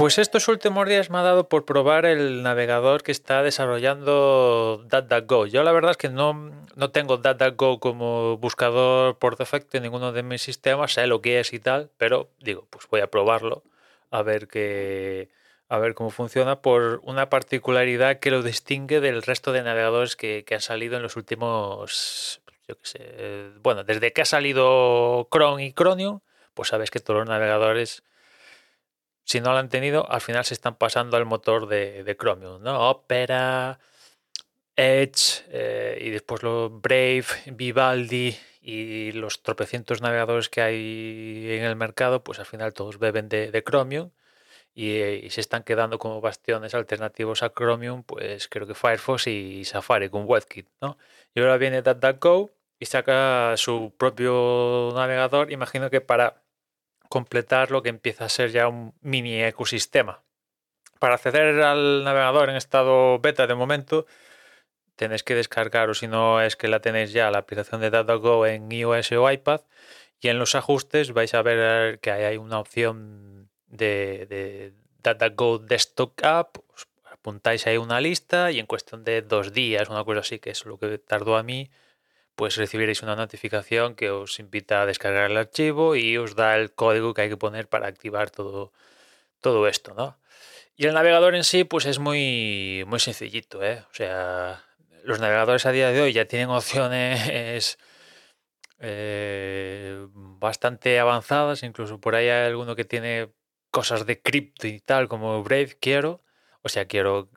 [0.00, 5.44] Pues estos últimos días me ha dado por probar el navegador que está desarrollando DuckDuckGo.
[5.44, 10.12] Yo la verdad es que no, no tengo DuckDuckGo como buscador por defecto en ninguno
[10.12, 13.62] de mis sistemas, sé lo que es y tal, pero digo, pues voy a probarlo
[14.10, 15.28] a ver qué,
[15.68, 20.44] a ver cómo funciona por una particularidad que lo distingue del resto de navegadores que,
[20.46, 25.66] que han salido en los últimos, yo qué sé, bueno, desde que ha salido Chrome
[25.66, 26.20] y Chromium,
[26.54, 28.02] pues sabes que todos los navegadores
[29.30, 32.90] si no lo han tenido, al final se están pasando al motor de, Chromium, ¿no?
[32.90, 33.78] Opera,
[34.74, 41.76] Edge eh, y después los Brave, Vivaldi y los tropecientos navegadores que hay en el
[41.76, 44.10] mercado, pues al final todos beben de, Chromium
[44.74, 50.10] y, se están quedando como bastiones alternativos a Chromium, pues creo que Firefox y Safari
[50.10, 50.98] con WebKit, ¿no?
[51.34, 52.50] Y ahora viene DuckDuckGo
[52.80, 56.39] y saca su propio navegador, imagino que para
[57.10, 60.22] completar lo que empieza a ser ya un mini ecosistema.
[61.00, 64.06] Para acceder al navegador en estado beta de momento,
[64.94, 68.46] tenéis que descargar, o si no es que la tenéis ya, la aplicación de DataGo
[68.46, 69.62] en iOS o iPad.
[70.20, 76.12] Y en los ajustes vais a ver que hay una opción de, de DataGo Desktop
[76.22, 76.58] App.
[77.10, 80.64] Apuntáis ahí una lista y en cuestión de dos días, una cosa así, que es
[80.64, 81.70] lo que tardó a mí,
[82.40, 86.72] pues recibiréis una notificación que os invita a descargar el archivo y os da el
[86.72, 88.72] código que hay que poner para activar todo,
[89.42, 90.18] todo esto, ¿no?
[90.74, 93.84] Y el navegador en sí, pues es muy, muy sencillito, ¿eh?
[93.90, 94.64] O sea,
[95.04, 97.76] los navegadores a día de hoy ya tienen opciones
[98.78, 103.28] eh, bastante avanzadas, incluso por ahí hay alguno que tiene
[103.70, 106.22] cosas de cripto y tal, como Brave quiero,
[106.62, 107.28] o sea, quiero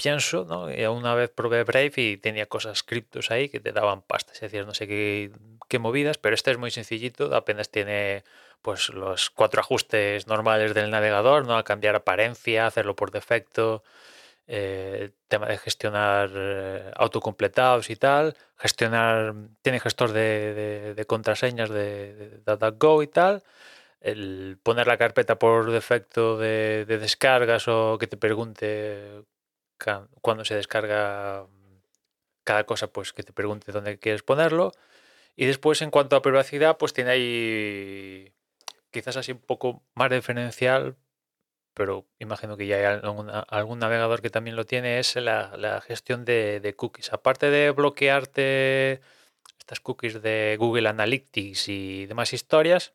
[0.00, 0.72] pienso, ¿no?
[0.72, 4.40] Y una vez probé Brave y tenía cosas criptos ahí que te daban pasta, es
[4.40, 5.30] decir, no sé qué,
[5.68, 8.24] qué, movidas, pero este es muy sencillito, apenas tiene
[8.62, 11.56] pues los cuatro ajustes normales del navegador, ¿no?
[11.56, 13.82] A cambiar apariencia, hacerlo por defecto,
[14.46, 22.38] eh, tema de gestionar eh, autocompletados y tal, gestionar, tiene gestor de, contraseñas de, de
[22.44, 23.42] DataGo y tal,
[24.00, 29.24] el poner la carpeta por defecto de, de, descargas o que te pregunte
[30.20, 31.46] cuando se descarga
[32.44, 34.72] cada cosa, pues que te pregunte dónde quieres ponerlo.
[35.36, 38.32] Y después, en cuanto a privacidad, pues tiene ahí
[38.90, 40.96] quizás así un poco más diferencial,
[41.74, 43.00] pero imagino que ya hay
[43.48, 47.12] algún, navegador que también lo tiene, es la, gestión de, cookies.
[47.12, 49.00] Aparte de bloquearte
[49.58, 52.92] estas cookies de Google Analytics y demás historias,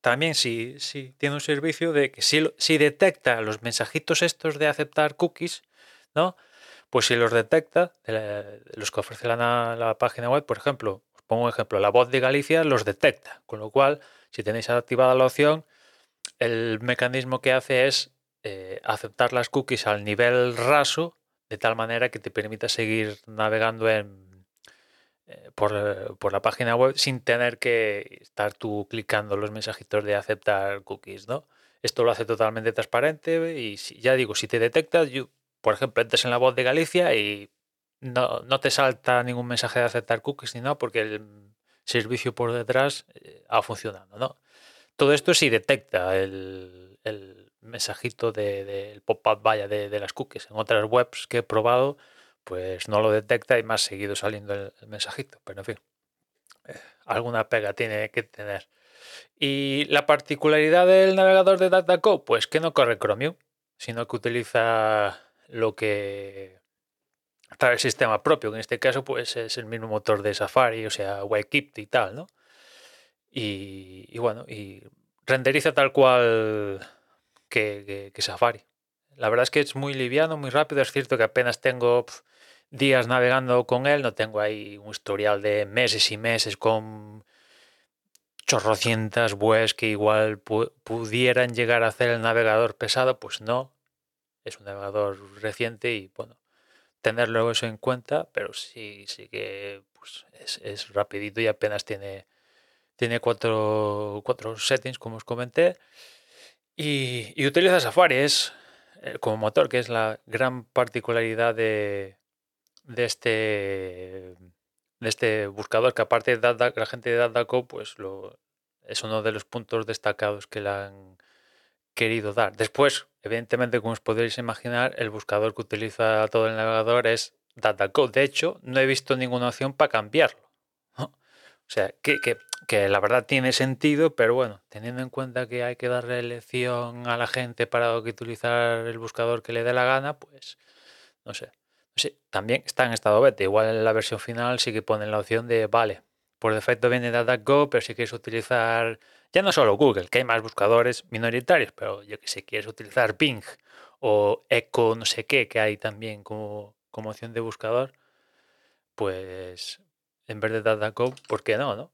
[0.00, 4.66] también sí, sí tiene un servicio de que si, si detecta los mensajitos estos de
[4.68, 5.62] aceptar cookies,
[6.16, 6.36] ¿no?
[6.90, 7.92] Pues si los detecta,
[8.74, 12.20] los que ofrece la, página web, por ejemplo, os pongo un ejemplo, la voz de
[12.20, 14.00] Galicia los detecta, con lo cual,
[14.30, 15.64] si tenéis activada la opción,
[16.38, 18.12] el mecanismo que hace es
[18.42, 21.16] eh, aceptar las cookies al nivel raso,
[21.48, 24.26] de tal manera que te permita seguir navegando en,
[25.28, 30.82] eh, por, la página web sin tener que estar tú clicando los mensajitos de aceptar
[30.84, 31.48] cookies, ¿no?
[31.82, 35.28] Esto lo hace totalmente transparente y ya digo, si te detecta, yo,
[35.66, 37.50] por ejemplo, entres en la voz de Galicia y
[37.98, 41.26] no, te salta ningún mensaje de aceptar cookies ni nada porque el
[41.82, 44.38] servicio por detrás eh, ha funcionado, ¿no?
[44.94, 47.00] Todo esto sí detecta el,
[47.62, 50.46] mensajito del pop-up vaya de, las cookies.
[50.52, 51.98] En otras webs que he probado,
[52.44, 55.40] pues no lo detecta y más seguido saliendo el, mensajito.
[55.42, 55.80] Pero en fin,
[56.68, 58.68] eh, alguna pega tiene que tener.
[59.36, 63.34] Y la particularidad del navegador de DataCo, pues que no corre Chromium,
[63.78, 66.60] sino que utiliza lo que
[67.58, 70.86] para el sistema propio, que en este caso pues es el mismo motor de Safari,
[70.86, 72.26] o sea, WebKit y tal, ¿no?
[73.30, 74.82] Y, bueno, y
[75.26, 76.80] renderiza tal cual
[77.50, 78.62] que, Safari.
[79.16, 80.80] La verdad es que es muy liviano, muy rápido.
[80.80, 82.06] Es cierto que apenas tengo
[82.70, 87.24] días navegando con él, no tengo ahí un historial de meses y meses con
[88.46, 93.75] chorrocientas webs que igual pudieran llegar a hacer el navegador pesado, pues no
[94.46, 96.36] es un navegador reciente y bueno,
[97.02, 100.26] tenerlo eso en cuenta, pero sí, sí que pues,
[100.62, 102.26] es, rapidito y apenas tiene,
[102.96, 105.76] tiene cuatro, cuatro settings, como os comenté.
[106.76, 108.52] Y, utiliza Safari es,
[109.02, 112.16] eh, como motor, que es la gran particularidad de,
[112.84, 114.36] de este
[115.00, 118.38] de este buscador que aparte de la gente de DataCo pues lo,
[118.86, 121.15] es uno de los puntos destacados que le han
[121.96, 122.56] querido dar.
[122.56, 128.06] Después, evidentemente, como os podéis imaginar, el buscador que utiliza todo el navegador es DataCo.
[128.08, 130.46] De hecho, no he visto ninguna opción para cambiarlo.
[131.68, 132.20] O sea, que,
[132.68, 137.08] que, la verdad tiene sentido, pero bueno, teniendo en cuenta que hay que darle elección
[137.08, 140.58] a la gente para utilizar el buscador que le dé la gana, pues
[141.24, 141.50] no sé.
[141.96, 143.42] Sí, también está en estado beta.
[143.42, 146.02] Igual en la versión final sí que ponen la opción de, vale,
[146.46, 149.00] por defecto viene DataGo, pero si quieres utilizar
[149.32, 153.18] ya no solo Google, que hay más buscadores minoritarios, pero yo que sé, quieres utilizar
[153.18, 153.42] Bing
[153.98, 157.94] o Echo no sé qué, que hay también como, como opción de buscador,
[158.94, 159.80] pues
[160.28, 161.90] en vez de DataGo, ¿por qué no, no?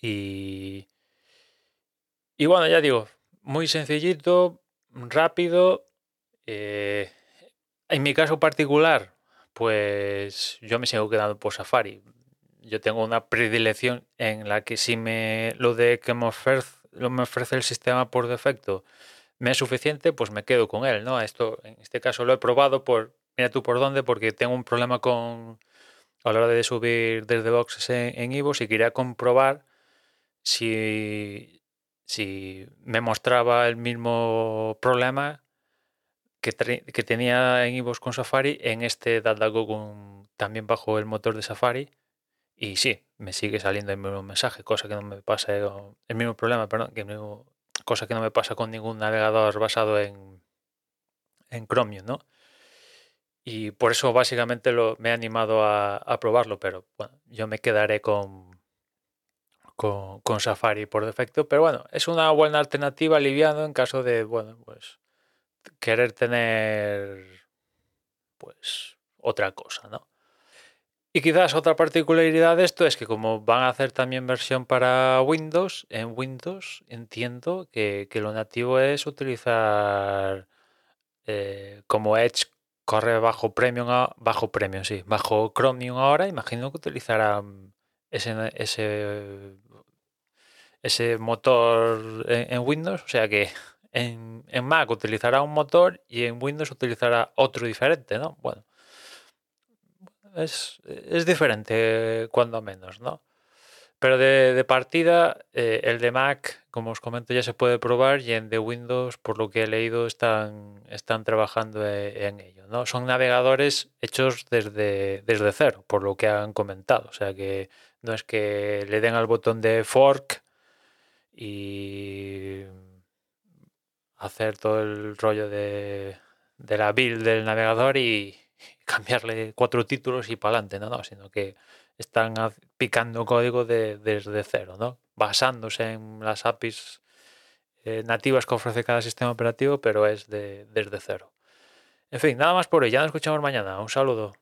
[0.00, 0.86] Y,
[2.36, 3.08] y bueno, ya digo,
[3.42, 4.62] muy sencillito,
[4.92, 5.88] rápido.
[6.46, 7.10] Eh,
[7.88, 9.16] en mi caso particular,
[9.54, 12.04] pues yo me sigo quedando por Safari.
[12.68, 17.10] Yo tengo una predilección en la que si me lo de que me ofrece, lo
[17.10, 18.84] me ofrece el sistema por defecto
[19.38, 21.20] me es suficiente, pues me quedo con él, ¿no?
[21.20, 24.64] Esto, en este caso lo he probado por, mira tú por dónde, porque tengo un
[24.64, 25.58] problema con
[26.24, 29.64] a la hora de subir desde boxes en, en y quería comprobar
[30.42, 31.62] si,
[32.04, 35.44] si me mostraba el mismo problema
[36.40, 41.90] que, tenía en iVoox con Safari en este DataGo también bajo el motor de Safari.
[42.60, 46.34] Y sí, me sigue saliendo el mismo mensaje, cosa que no me pasa, el mismo
[46.34, 47.06] problema, perdón, que
[47.84, 50.42] cosa que no me pasa con ningún navegador basado en,
[51.50, 52.18] en Chromium, ¿no?
[53.44, 57.60] Y por eso básicamente lo, me he animado a, a probarlo, pero bueno, yo me
[57.60, 58.60] quedaré con,
[59.76, 61.48] con, con, Safari por defecto.
[61.48, 64.98] Pero bueno, es una buena alternativa liviano en caso de, bueno, pues
[65.80, 67.40] querer tener
[68.36, 70.08] pues otra cosa, ¿no?
[71.18, 75.20] Y quizás otra particularidad de esto es que como van a hacer también versión para
[75.20, 80.46] Windows, en Windows entiendo que, lo nativo es utilizar
[81.26, 82.44] eh, como Edge
[82.84, 87.42] corre bajo Premium, bajo Premium, sí, bajo Chromium ahora, imagino que utilizará
[88.12, 88.52] ese,
[90.84, 93.50] ese, motor en, Windows, o sea que
[93.90, 98.36] en, Mac utilizará un motor y en Windows utilizará otro diferente, ¿no?
[98.40, 98.64] Bueno,
[100.42, 103.22] es, es diferente cuando menos, ¿no?
[103.98, 108.32] Pero de, partida, eh, el de Mac, como os comento, ya se puede probar y
[108.32, 112.68] en de Windows, por lo que he leído, están, están trabajando e, en ello.
[112.68, 112.86] ¿no?
[112.86, 117.08] Son navegadores hechos desde, desde cero, por lo que han comentado.
[117.08, 117.70] O sea que
[118.02, 120.42] no es que le den al botón de fork
[121.34, 122.62] y
[124.16, 126.18] hacer todo el rollo de,
[126.58, 128.38] de la build del navegador y
[128.84, 131.56] cambiarle cuatro títulos y para adelante, no, no, sino que
[131.96, 132.34] están
[132.76, 134.98] picando código de, desde cero, ¿no?
[135.18, 137.02] basándose en las APIs
[137.84, 141.32] eh, nativas que ofrece cada sistema operativo, pero es de, desde cero.
[142.10, 142.90] En fin, nada más por hoy.
[142.90, 143.80] Ya nos escuchamos mañana.
[143.80, 144.32] Un saludo.